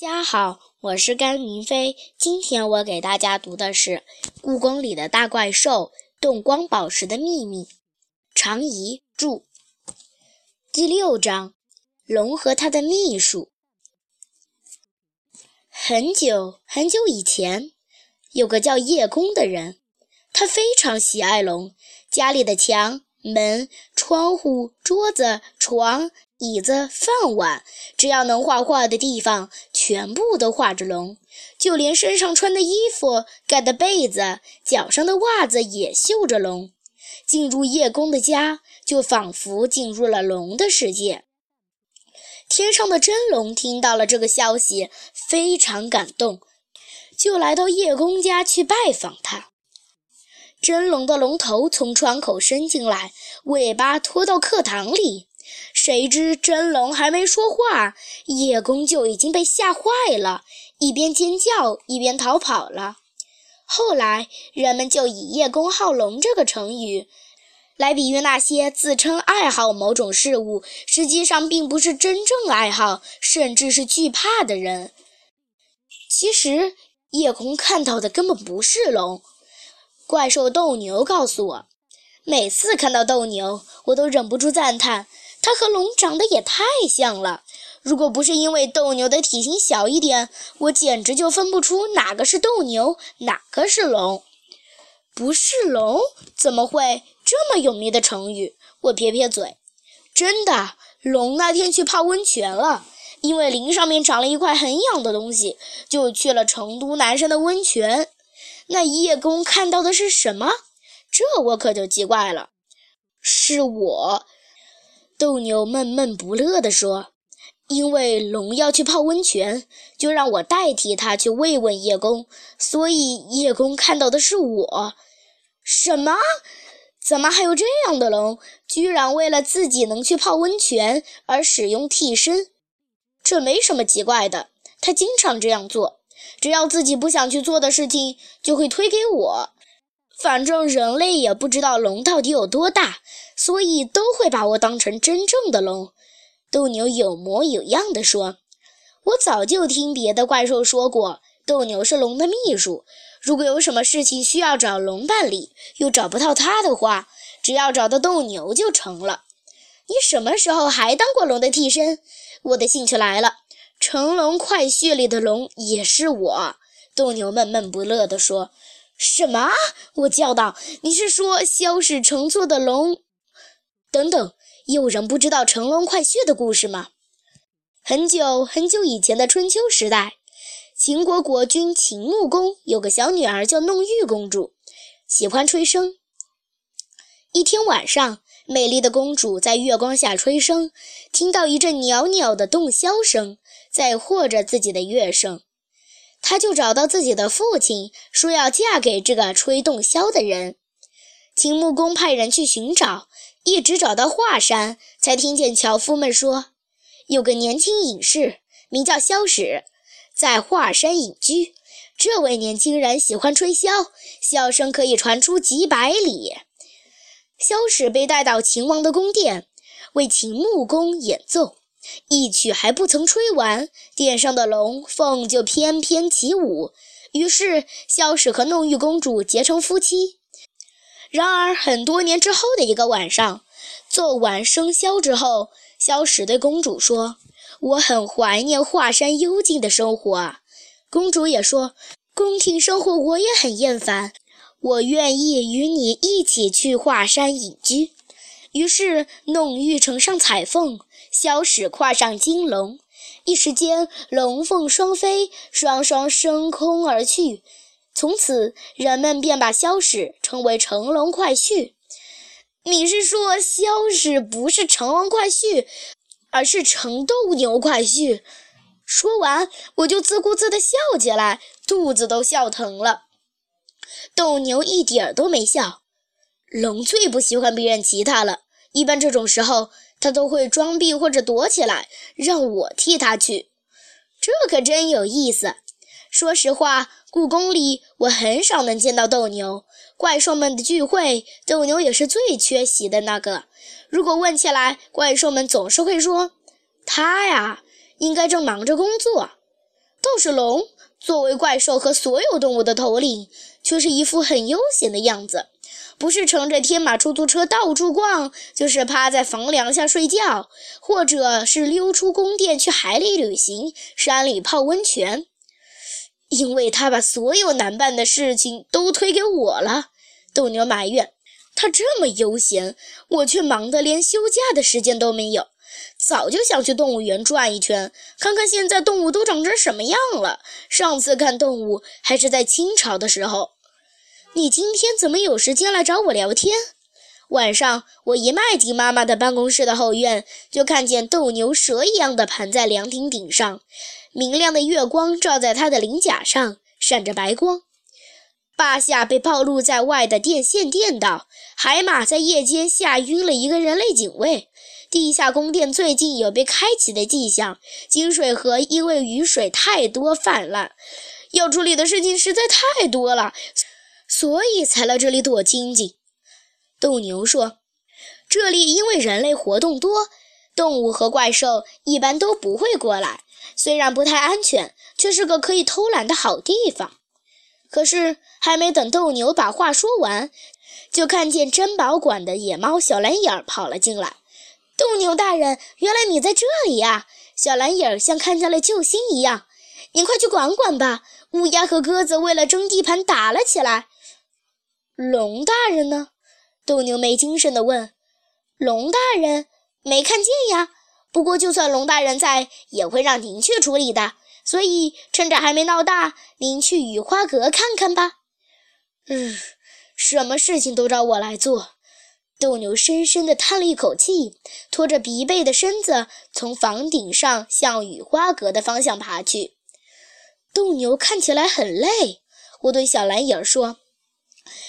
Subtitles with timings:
[0.00, 1.96] 大家好，我是甘云飞。
[2.16, 3.90] 今天我给大家读的是
[4.40, 5.90] 《故宫里的大怪兽：
[6.20, 7.64] 动光宝石的秘密》，
[8.32, 9.42] 常怡著。
[10.70, 11.52] 第六章：
[12.06, 13.50] 龙和他的秘书。
[15.68, 17.72] 很久很久以前，
[18.30, 19.80] 有个叫叶公的人，
[20.32, 21.74] 他非常喜爱龙，
[22.08, 26.12] 家里的墙、门、窗户、桌子、床。
[26.38, 27.64] 椅子、饭碗，
[27.96, 31.16] 只要能画画的地方，全部都画着龙。
[31.58, 36.72] 就连身上穿的衣服、盖的被子、脚上的袜子也绣着龙。
[37.26, 41.24] 进入叶公的家，就仿佛进入了龙的世界。
[42.48, 46.40] 天上的真龙听到了这个消息，非常感动，
[47.18, 49.50] 就来到叶公家去拜访他。
[50.60, 53.12] 真龙的龙头从窗口伸进来，
[53.44, 55.27] 尾巴拖到课堂里。
[55.88, 57.94] 谁知真龙还没说话，
[58.26, 59.80] 叶公就已经被吓坏
[60.18, 60.42] 了，
[60.80, 62.98] 一边尖叫一边逃跑了。
[63.64, 67.08] 后来人们就以“叶公好龙”这个成语，
[67.78, 74.92] 来比喻那些自称爱好某种事物，实际上并不是真正爱好，甚至是惧怕的人。
[76.10, 76.74] 其实
[77.12, 79.22] 叶公看到的根本不是龙。
[80.06, 81.66] 怪兽斗牛告诉我，
[82.24, 85.06] 每次看到斗牛，我都忍不住赞叹。
[85.48, 87.42] 它和龙长得也太像了，
[87.80, 94.22] 如果不是因为斗牛的体型小一点，我简直就分不出哪个是斗牛，哪个是龙。
[95.14, 96.02] 不是龙，
[96.36, 98.58] 怎么会这么有名的成语？
[98.82, 99.56] 我撇撇嘴。
[100.12, 102.84] 真的，龙那天去泡温泉了，
[103.22, 105.56] 因为鳞上面长了一块很痒的东西，
[105.88, 108.10] 就去了成都南山的温泉。
[108.66, 110.52] 那叶公看到的是什么？
[111.10, 112.50] 这我可就奇怪了。
[113.22, 114.26] 是我。
[115.18, 117.08] 斗牛闷闷不乐地说
[117.66, 119.66] ：“因为龙要去泡温泉，
[119.98, 124.94] 就让我代替他去慰问叶公，所以叶公看到的是我。
[125.64, 126.14] 什么？
[127.04, 128.38] 怎么还有这样的龙？
[128.68, 132.46] 居然为了自己能去泡温泉而使用替身？
[133.24, 135.98] 这没什么奇怪的，他经常这样做。
[136.40, 139.50] 只要自己不想去做的事情，就会推给我。”
[140.20, 142.98] 反正人类也不知道龙到底有多大，
[143.36, 145.92] 所以都会把我当成真正的龙。
[146.50, 148.38] 斗牛有模有样地说
[149.04, 152.84] ：“我早就听别的怪兽说过，斗牛是龙的秘书。
[153.20, 157.08] 如果有什么事情需要找龙办理，又找不到他的话，
[157.40, 159.22] 只要找到斗牛就成了。
[159.86, 162.00] 你什么时候还当过龙的替身？
[162.42, 163.28] 我的兴趣来了。
[163.78, 166.56] 《乘龙快婿》里的龙也是我。”
[166.96, 168.50] 斗牛闷闷不乐地说。
[168.98, 169.50] 什么？
[169.94, 173.00] 我叫道：“你是说萧史乘坐的龙？”
[173.92, 174.34] 等等，
[174.66, 176.88] 有人不知道乘龙快婿的故事吗？
[177.82, 180.14] 很久很久以前的春秋时代，
[180.76, 184.52] 秦国国君秦穆公有个小女儿叫弄玉公主，
[185.06, 185.94] 喜欢吹笙。
[187.32, 190.72] 一天晚上，美丽的公主在月光下吹笙，
[191.12, 193.38] 听到一阵袅袅的洞箫声，
[193.72, 195.42] 在和着自己的乐声。
[196.20, 200.56] 他就找到自己的父亲，说要嫁给这个吹洞箫的人。
[201.34, 203.08] 秦穆公派人去寻找，
[203.44, 206.46] 一直找到华山，才听见樵夫们说，
[207.06, 209.64] 有个年轻隐士名叫萧史，
[210.14, 211.54] 在华山隐居。
[211.96, 213.88] 这位年轻人喜欢吹箫，
[214.22, 216.34] 箫声可以传出几百里。
[217.38, 219.46] 萧史被带到秦王的宫殿，
[219.94, 221.57] 为秦穆公演奏。
[222.08, 226.72] 一曲还不曾吹完，殿上的龙凤就翩翩起舞。
[227.12, 230.18] 于是，萧史和弄玉公主结成夫妻。
[231.10, 233.42] 然而，很多年之后的一个晚上，
[233.88, 235.48] 奏完笙箫之后，
[235.78, 237.16] 萧史对公主说
[237.60, 240.40] ：“我很怀念华山幽静的生活啊。”
[240.90, 241.74] 公主也说
[242.12, 244.12] ：“宫廷生活我也很厌烦，
[244.60, 247.92] 我愿意与你一起去华山隐居。”
[248.52, 250.80] 于是，弄玉乘上彩凤。
[251.20, 252.78] 萧史跨上金龙，
[253.24, 257.42] 一时间龙凤双飞，双双升空而去。
[257.92, 261.74] 从此，人们便把萧史称为乘龙快婿。
[262.62, 265.66] 你是说萧史不是乘龙快婿，
[266.30, 268.22] 而是乘斗牛快婿？
[268.86, 273.06] 说完，我就自顾自地笑起来，肚子都笑疼了。
[274.14, 275.80] 斗牛一点儿都没笑。
[276.46, 279.70] 龙最不喜欢别人骑它了，一般这种时候。
[280.00, 283.50] 他都会装逼或者躲起来，让我替他去，
[284.20, 285.56] 这可真有意思。
[286.10, 289.64] 说实话，故宫里我很少能见到斗牛。
[289.96, 293.44] 怪兽们的聚会，斗牛也是最缺席的那个。
[293.88, 296.32] 如果问起来，怪兽们总是会说
[296.86, 297.62] ：“他呀，
[297.98, 299.32] 应该正忙着工作。”
[300.00, 300.68] 倒是龙，
[301.00, 303.28] 作为怪兽和所有动物的头领，
[303.62, 305.48] 却是一副很悠闲的样子。
[305.98, 310.48] 不是乘着天马出租车到处逛，就是趴在房梁下睡觉，
[310.80, 315.26] 或者是溜出宫殿去海里旅行、山里泡温泉。
[316.28, 319.86] 因为他把所有难办的事情都推给我了。
[320.32, 321.12] 斗牛埋怨
[321.56, 322.76] ：“他这么悠闲，
[323.08, 325.48] 我却忙得连休假的时间都没有。
[325.98, 327.90] 早就想去动物园转一圈，
[328.20, 330.40] 看看现在动物都长成什么样了。
[330.68, 333.52] 上次看动物还是在清朝的时候。”
[334.38, 336.54] 你今天怎么有时间来找我聊天？
[337.30, 343.60] 晚上我一迈进妈妈的办公室的后院，就看见斗牛蛇一样的盘在凉亭顶上，
[344.12, 347.62] 明亮的月光照在它的鳞甲上，闪着白光。
[348.56, 351.26] 坝下被暴露在外的电线电到，
[351.56, 354.46] 海马在夜间吓晕了一个人类警卫。
[354.88, 357.58] 地下宫殿最近有被开启的迹象，
[357.90, 360.70] 金水河因为雨水太多泛滥，
[361.32, 363.32] 要处理的事情实在太多了。
[364.08, 365.94] 所以才来这里躲清静。
[366.80, 367.58] 斗牛说
[368.28, 370.08] ：“这里因为人类活动多，
[370.56, 373.24] 动物和怪兽一般都不会过来。
[373.54, 376.94] 虽然不太安全，却是个可以偷懒的好地方。”
[377.70, 380.30] 可是还没等斗牛把话说完，
[380.90, 384.16] 就看见珍宝馆的野猫小蓝眼儿跑了进来。
[384.74, 387.06] “斗牛大人，原来你在这里呀！”
[387.36, 389.46] 小蓝眼儿像看见了救星一样。
[389.92, 391.02] “您快去管管吧！
[391.32, 393.88] 乌鸦和鸽子为了争地盘打了起来。”
[395.00, 396.08] 龙大人呢？
[396.66, 397.92] 斗牛没精神地问。
[398.56, 399.46] 龙大人
[399.82, 400.70] 没看见呀。
[401.12, 404.14] 不过就算龙大人在，也会让您去处理的。
[404.44, 408.14] 所以趁着还没闹大，您去雨花阁看看吧。
[409.06, 409.38] 嗯，
[409.94, 411.76] 什么事情都找我来做。
[412.40, 414.40] 斗牛深深地叹了一口气，
[414.72, 419.56] 拖着疲惫的身子从房顶上向雨花阁的方向爬去。
[420.52, 422.22] 斗牛看起来很累。
[422.62, 423.76] 我对小蓝影说。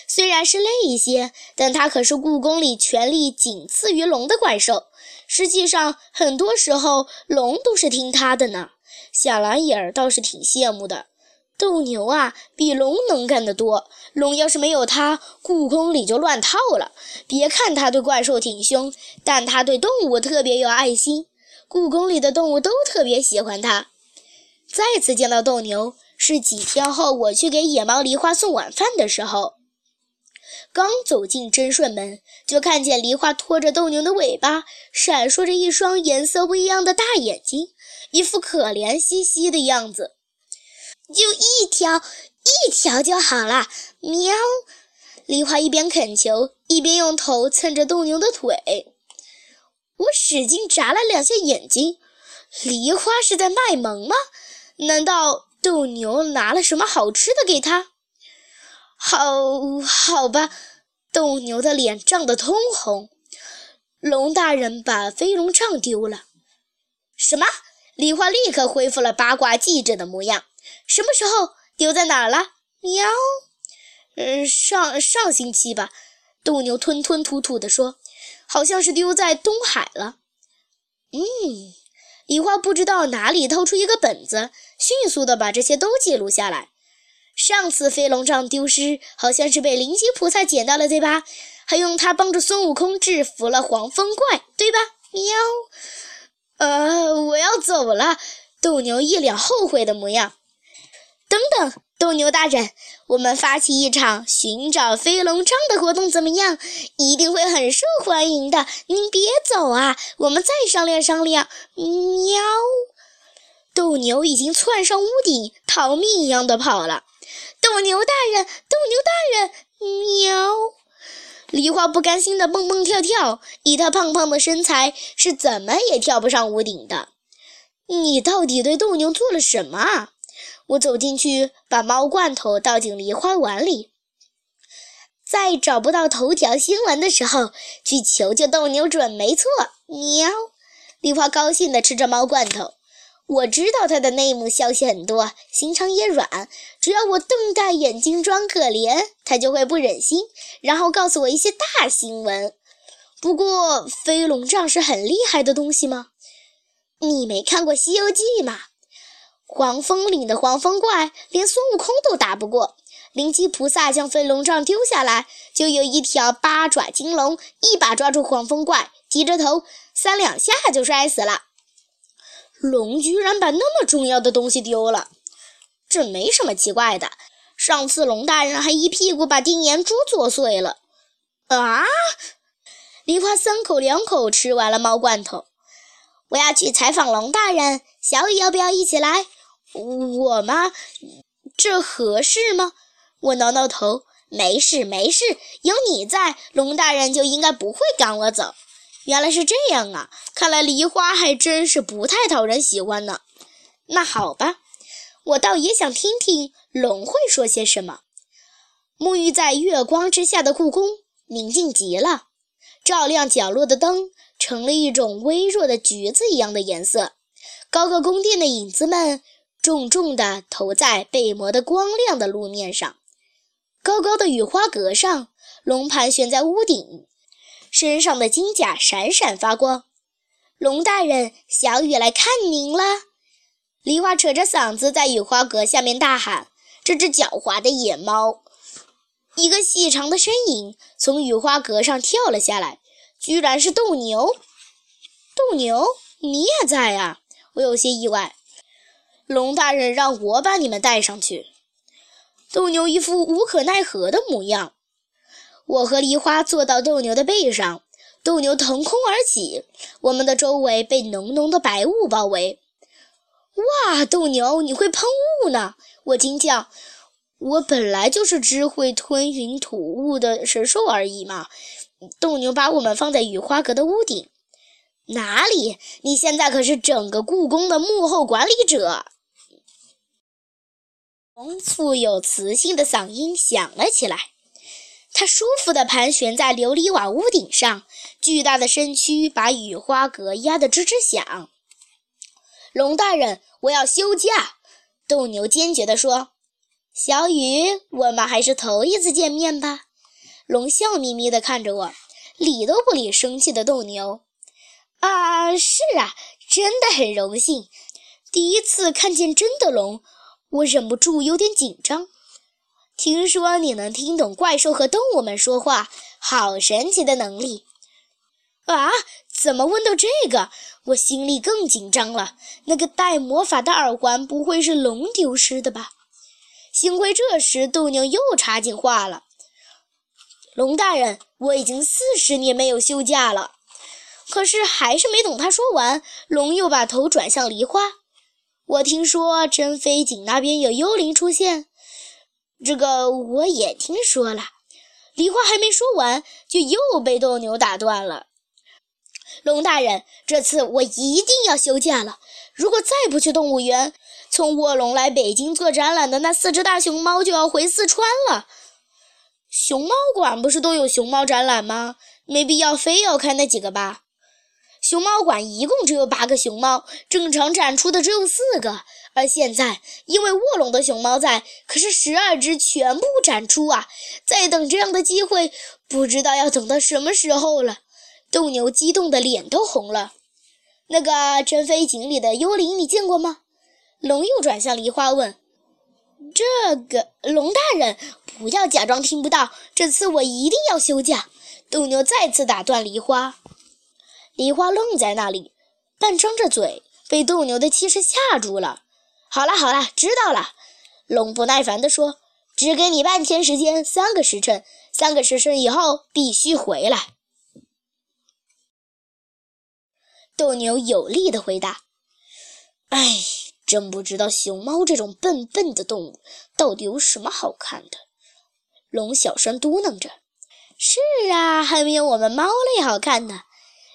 [0.07, 4.85] 虽然是累一些，但它可是故宫里权力仅次于龙的怪兽。
[5.27, 8.69] 实际上，很多时候龙都是听它的呢。
[9.11, 11.05] 小蓝眼儿倒是挺羡慕的。
[11.57, 13.89] 斗牛啊，比龙能干得多。
[14.13, 16.93] 龙要是没有它，故宫里就乱套了。
[17.27, 18.93] 别看它对怪兽挺凶，
[19.25, 21.27] 但它对动物特别有爱心。
[21.67, 23.87] 故宫里的动物都特别喜欢它。
[24.71, 29.58] 再次见到斗牛，是几天后我去给野猫梨花送晚饭的时候。
[30.71, 37.69] 刚走进贞顺门，就看见梨花拖着斗牛的尾巴，闪烁着一双颜色不一样的大眼睛，
[38.11, 40.15] 一副可怜兮兮的样子。
[41.07, 43.67] 就一条，一条就好了，
[43.99, 44.35] 喵！
[45.25, 48.55] 梨花一边恳求，一边用头蹭着斗牛的腿。
[49.97, 51.97] 我使劲眨了两下眼睛，
[52.63, 54.15] 梨花是在卖萌吗？
[54.77, 57.87] 难道斗牛拿了什么好吃的给他？
[59.01, 60.49] 好好吧，
[61.13, 63.09] 斗牛的脸涨得通红。
[64.01, 66.25] 龙大人把飞龙杖丢了。
[67.15, 67.45] 什么？
[67.95, 70.43] 梨花立刻恢复了八卦记者的模样。
[70.85, 72.49] 什么时候丢在哪儿了？
[72.81, 73.09] 喵。
[74.15, 75.91] 嗯，上上星期吧。
[76.43, 77.95] 斗牛吞吞吐吐地说，
[78.45, 80.17] 好像是丢在东海了。
[81.11, 81.19] 嗯，
[82.25, 86.69] 梨花不知道哪里掏出一个本子，迅速地把这些都记录下来。
[87.35, 91.23] 上次飞龙杖丢失，好像是被灵吉菩萨捡到了，对吧？
[91.65, 94.79] 还用它帮助孙悟空制服了黄风怪，对吧？
[95.11, 95.23] 喵。
[96.57, 98.17] 呃，我要走了。
[98.61, 100.33] 斗牛一脸后悔的模样。
[101.29, 102.71] 等等，斗牛大人，
[103.07, 106.57] 我们发起一场寻找飞龙杖的活动，怎么样？
[106.97, 108.65] 一定会很受欢迎的。
[108.87, 111.47] 您别走啊，我们再商量商量。
[111.75, 112.41] 喵。
[113.73, 117.03] 斗牛已经窜上屋顶，逃命一样的跑了。
[117.61, 119.51] 斗牛大人，斗牛大人，
[120.23, 120.55] 喵！
[121.49, 127.09] 梨花不甘心地蹦蹦跳跳，以他胖胖的身材，是怎么也跳不上屋顶的。
[127.87, 130.11] 你到底对斗牛做了什么啊？
[130.67, 133.91] 我走进去，把猫罐头倒进梨花碗里，
[135.27, 137.51] 在找不到头条新闻的时候，
[137.83, 139.49] 去求求斗牛准没错。
[139.87, 140.29] 喵！
[141.01, 142.75] 梨花高兴地吃着猫罐头。
[143.29, 146.49] 我知道他的内幕消息很多，心肠也软。
[146.81, 150.23] 只要我瞪大眼睛装可怜，他就会不忍心，
[150.61, 152.55] 然后告诉我一些大新闻。
[153.21, 156.07] 不过，飞龙杖是很厉害的东西吗？
[157.01, 158.61] 你没看过《西游记》吗？
[159.45, 162.77] 黄风岭的黄风怪连孙悟空都打不过，
[163.13, 171.43] 灵吉菩萨将飞龙杖丢下来，就有一条八爪金龙一把抓住黄风怪，低着头三两下就摔死了。
[172.59, 175.07] 龙居然把那么重要的东西丢了，
[175.87, 177.11] 这没什么奇怪的。
[177.55, 180.77] 上次龙大人还一屁股把定颜珠坐碎了。
[181.47, 181.83] 啊！
[183.05, 185.45] 梨花三口两口吃完了猫罐头。
[186.29, 189.25] 我要去采访龙大人，小雨要不要一起来？
[189.73, 190.71] 我吗？
[191.57, 192.73] 这合适吗？
[193.19, 195.25] 我挠挠头，没事没事，
[195.63, 198.53] 有你在，龙大人就应该不会赶我走。
[199.09, 200.11] 原来是这样啊！
[200.35, 203.21] 看来梨花还真是不太讨人喜欢呢。
[203.87, 204.59] 那好吧，
[205.23, 208.01] 我倒也想听听龙会说些什么。
[208.99, 210.87] 沐浴在月光之下的故宫
[211.25, 212.27] 宁静极了，
[212.83, 217.13] 照亮角落的灯成了一种微弱的橘子一样的颜色。
[217.71, 219.23] 高个宫殿的影子们
[219.59, 222.95] 重重地投在被磨得光亮的路面上。
[223.81, 225.29] 高高的雨花阁上，
[225.63, 227.07] 龙盘旋在屋顶。
[227.71, 229.83] 身上的金甲闪闪发光，
[230.57, 232.83] 龙大人，小雨来看您了。
[233.81, 236.47] 梨花扯着嗓子在雨花阁下面大喊
[236.83, 238.43] ：“这只狡猾的野猫！”
[239.35, 242.79] 一个细长的身影从雨花阁上跳了下来，
[243.19, 244.35] 居然是斗牛。
[245.35, 245.87] 斗牛，
[246.19, 247.19] 你也在啊？
[247.53, 248.35] 我有些意外。
[249.25, 251.45] 龙大人让我把你们带上去。
[252.51, 254.73] 斗牛一副无可奈何的模样。
[255.69, 257.83] 我和梨花坐到斗牛的背上，
[258.23, 259.65] 斗牛腾空而起，
[260.01, 262.59] 我们的周围被浓浓的白雾包围。
[263.85, 265.03] 哇，斗牛，你会喷
[265.45, 265.75] 雾呢！
[266.05, 266.69] 我惊叫。
[267.37, 271.47] 我本来就是只会吞云吐雾的神兽而已嘛。
[272.19, 274.27] 斗牛把我们放在雨花阁的屋顶。
[275.09, 275.77] 哪里？
[276.01, 279.05] 你现在可是整个故宫的幕后管理者。
[281.63, 284.17] 富有磁性的嗓音响了起来。
[285.11, 287.83] 它舒服地盘旋在琉璃瓦屋顶上，
[288.21, 291.49] 巨大的身躯把雨花阁压得吱吱响。
[292.73, 294.57] 龙大人，我要休假！
[295.07, 296.29] 斗牛坚决地说。
[296.93, 299.85] 小雨，我们还是头一次见面吧？
[300.45, 301.93] 龙笑眯眯地看着我，
[302.37, 304.21] 理都不理生气的斗牛。
[304.99, 306.13] 啊，是啊，
[306.49, 307.67] 真的很荣幸。
[308.31, 310.03] 第一次看见真的龙，
[310.49, 312.07] 我忍不住有点紧张。
[312.99, 315.89] 听说你能听懂怪兽和动物们说话，
[316.19, 317.63] 好神奇的能力！
[318.65, 318.89] 啊，
[319.41, 320.49] 怎么问到这个，
[320.87, 322.35] 我心里更紧张了。
[322.65, 325.91] 那个带魔法的耳环不会是龙丢失的吧？
[326.73, 329.23] 幸亏这时斗牛又插进话了
[330.53, 333.51] ：“龙大人，我已经四十年没有休假了。”
[334.29, 337.79] 可是还是没等他说完，龙又把头转向梨花
[338.67, 341.67] ：“我听说真飞井那边有幽灵出现。”
[342.65, 344.43] 这个我也听说了，
[345.13, 348.27] 梨花还没说完，就又被斗牛打断了。
[349.43, 352.19] 龙大人，这次我一定要休假了。
[352.53, 353.93] 如果再不去动物园，
[354.29, 358.47] 从卧龙来北京做展览的那四只大熊猫就要回四川了。
[359.49, 361.95] 熊猫馆不是都有熊猫展览吗？
[362.25, 364.01] 没必要非要看那几个吧。
[364.81, 368.81] 熊猫馆一共只有八个熊猫，正常展出的只有四个。
[369.13, 373.87] 而现在，因为卧龙的熊猫在，可是十二只全部展出啊！
[374.25, 375.51] 再等这样的机会，
[375.87, 377.79] 不知道要等到什么时候了。
[378.31, 380.13] 斗牛激动的脸都红了。
[380.87, 383.39] 那个真飞井里的幽灵，你见过吗？
[383.99, 385.35] 龙又转向梨花问
[386.33, 387.97] ：“这个龙大人，
[388.37, 391.29] 不要假装听不到，这次我一定要休假。”
[391.69, 393.35] 斗牛再次打断梨花。
[394.35, 395.51] 梨花愣在那里，
[395.99, 398.83] 半张着嘴，被斗牛的气势吓住了。
[399.29, 400.49] 好了好了，知道了。
[401.05, 402.19] 龙不耐烦地说
[402.57, 407.13] ：“只给你半天时间，三个时辰，三个时辰以后必须回来。”
[410.35, 411.81] 斗牛有力地回答
[412.89, 413.19] ：“哎，
[413.65, 416.21] 真不知道熊猫这种笨笨的动物
[416.57, 417.97] 到底有什么好看的。”
[418.89, 420.09] 龙小声嘟囔着
[420.77, 420.99] ：“是
[421.31, 422.45] 啊，还没有我们猫
[422.75, 423.43] 类好看呢。”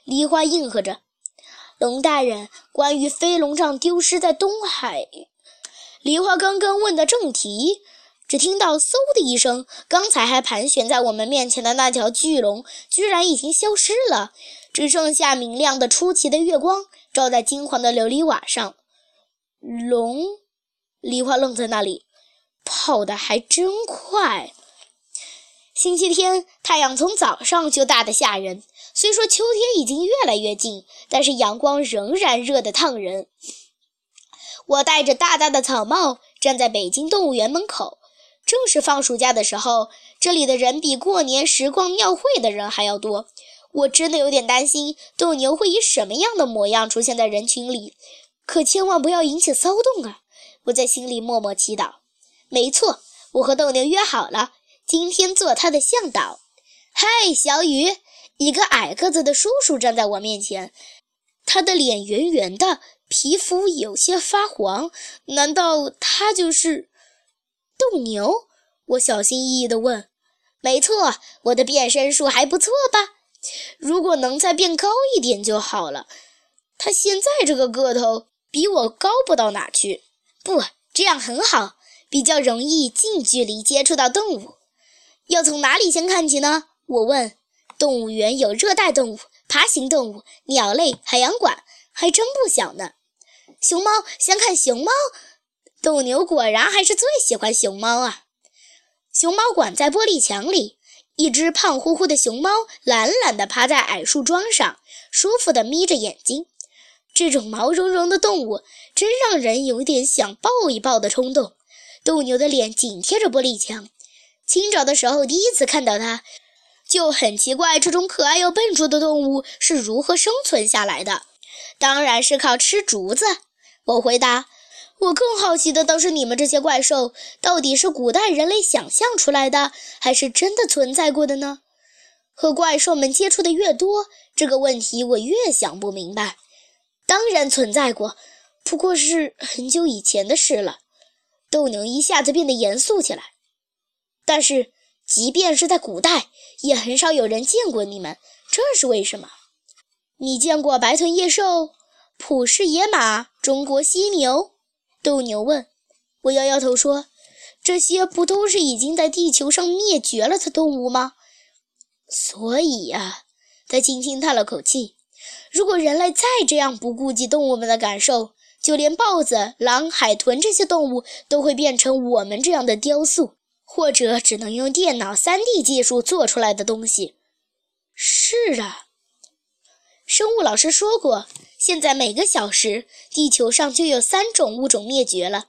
[0.04, 1.00] 梨花应和着
[1.78, 5.06] ：“龙大人，关于飞龙杖丢失在东海。”
[6.02, 7.80] 梨花刚刚问的正题，
[8.28, 14.32] 只听到“嗖”的一声，刚才还盘旋在我们面前的那条巨龙，居然已经消失了，
[14.72, 18.74] 只剩下明亮的出奇的月光照在金黄的琉璃瓦上。
[19.60, 20.24] 龙，
[21.00, 22.04] 梨花愣在那里，
[22.64, 24.52] 跑得还真快。
[25.74, 28.62] 星期天，太阳从早上就大得吓人。
[28.94, 33.26] 虽说秋天已经越来越近，但是阳光仍然热得烫人。
[34.66, 37.98] 我戴着大大的草帽，站在北京动物园门口。
[38.46, 39.88] 正是放暑假的时候，
[40.20, 43.26] 这里的人比过年时逛庙会的人还要多。
[43.72, 47.94] 我真的有点担心斗牛会以什么样的模样出现在人群里，
[48.46, 50.20] 可千万不要引起骚动啊！
[50.66, 51.94] 我在心里默默祈祷。
[52.48, 53.00] 没错，
[53.32, 54.52] 我和斗牛约好了，
[54.86, 56.38] 今天做他的向导。
[56.92, 57.96] 嗨，小雨！
[58.36, 60.72] 一个矮个子的叔叔站在我面前，
[61.46, 64.90] 他的脸圆圆的，皮肤有些发黄。
[65.26, 66.90] 难道他就是
[67.78, 68.48] 斗牛？
[68.86, 70.08] 我小心翼翼地问。
[70.60, 73.14] 没错，我的变身术还不错吧？
[73.78, 76.06] 如果能再变高一点就好了。
[76.76, 80.02] 他现在这个个头比我高不到哪去。
[80.42, 80.62] 不，
[80.92, 81.76] 这样很好，
[82.08, 84.54] 比较容易近距离接触到动物。
[85.28, 86.64] 要从哪里先看起呢？
[86.86, 87.36] 我问。
[87.78, 91.62] 动物园有热带动物、爬行动物、鸟类、海洋馆，
[91.92, 92.92] 还真不小呢。
[93.60, 94.90] 熊猫，先看熊猫。
[95.82, 98.24] 斗牛果然还是最喜欢熊猫啊。
[99.12, 100.78] 熊猫馆在玻璃墙里，
[101.16, 102.50] 一只胖乎乎的熊猫
[102.82, 104.78] 懒懒地趴在矮树桩上，
[105.10, 106.46] 舒服地眯着眼睛。
[107.14, 108.62] 这种毛茸茸的动物
[108.94, 111.52] 真让人有点想抱一抱的冲动。
[112.02, 113.88] 斗牛的脸紧贴着玻璃墙，
[114.46, 116.24] 清早的时候第一次看到它，
[116.94, 121.22] 就很奇怪这种可爱又笨拙的动物是如何生存下来的。
[121.76, 123.24] 当然是靠吃竹子。
[123.84, 124.46] 我回答。
[125.00, 131.62] 我更好奇的倒是你们这些怪兽，到底是古代人类想象出来的，还是真的存在过的呢？
[132.32, 136.36] 和怪兽们接触的越多，这个问题我越想不明白。
[137.06, 138.16] 当然存在过，
[138.62, 140.78] 不过是很久以前的事了。
[141.50, 143.24] 斗牛一下子变得严肃起来。
[144.24, 144.72] 但是，
[145.04, 146.28] 即便是在古代，
[146.64, 148.16] 也很少有人见过你们，
[148.50, 149.28] 这是为什么？
[150.16, 151.72] 你见过白臀野兽、
[152.16, 154.52] 普氏野马、中国犀牛？
[155.02, 155.66] 斗牛问
[156.24, 157.04] ：“我摇摇头说，
[157.62, 161.12] 这些不都是已经在地球上灭绝了的动物吗？
[162.08, 163.24] 所以呀，
[163.68, 164.96] 他轻轻叹了口气。
[165.52, 168.30] 如果人类再这样不顾及动物们的感受，
[168.62, 173.34] 就连豹子、狼、海豚这些动物都会变成我们这样的雕塑，
[173.74, 177.16] 或者只能用电脑 3D 技术做出来的东西。
[177.92, 178.86] 是啊，
[180.06, 181.26] 生物老师说过。”
[181.58, 185.46] 现在每个小时，地球上就有三种物种灭绝了，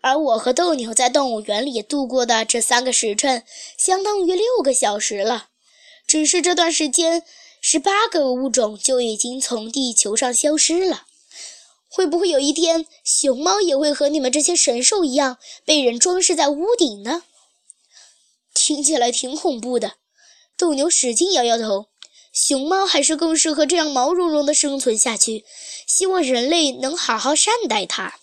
[0.00, 3.44] 而我和斗牛在动物园里度过的这三个时辰，
[3.76, 5.48] 相当于六个小时了。
[6.06, 7.22] 只是这段时间，
[7.60, 11.02] 十八个物种就已经从地球上消失了。
[11.90, 17.24] 会不会有一天，熊猫也会和你们这些神兽一样，被人装饰在屋顶呢？
[18.60, 19.94] 听起来挺恐怖的。
[20.56, 21.86] 斗牛使劲摇摇头。
[22.32, 25.44] 熊猫还是更适合这样毛茸茸的生存下去，
[25.86, 28.14] 希望人类能好好善待它。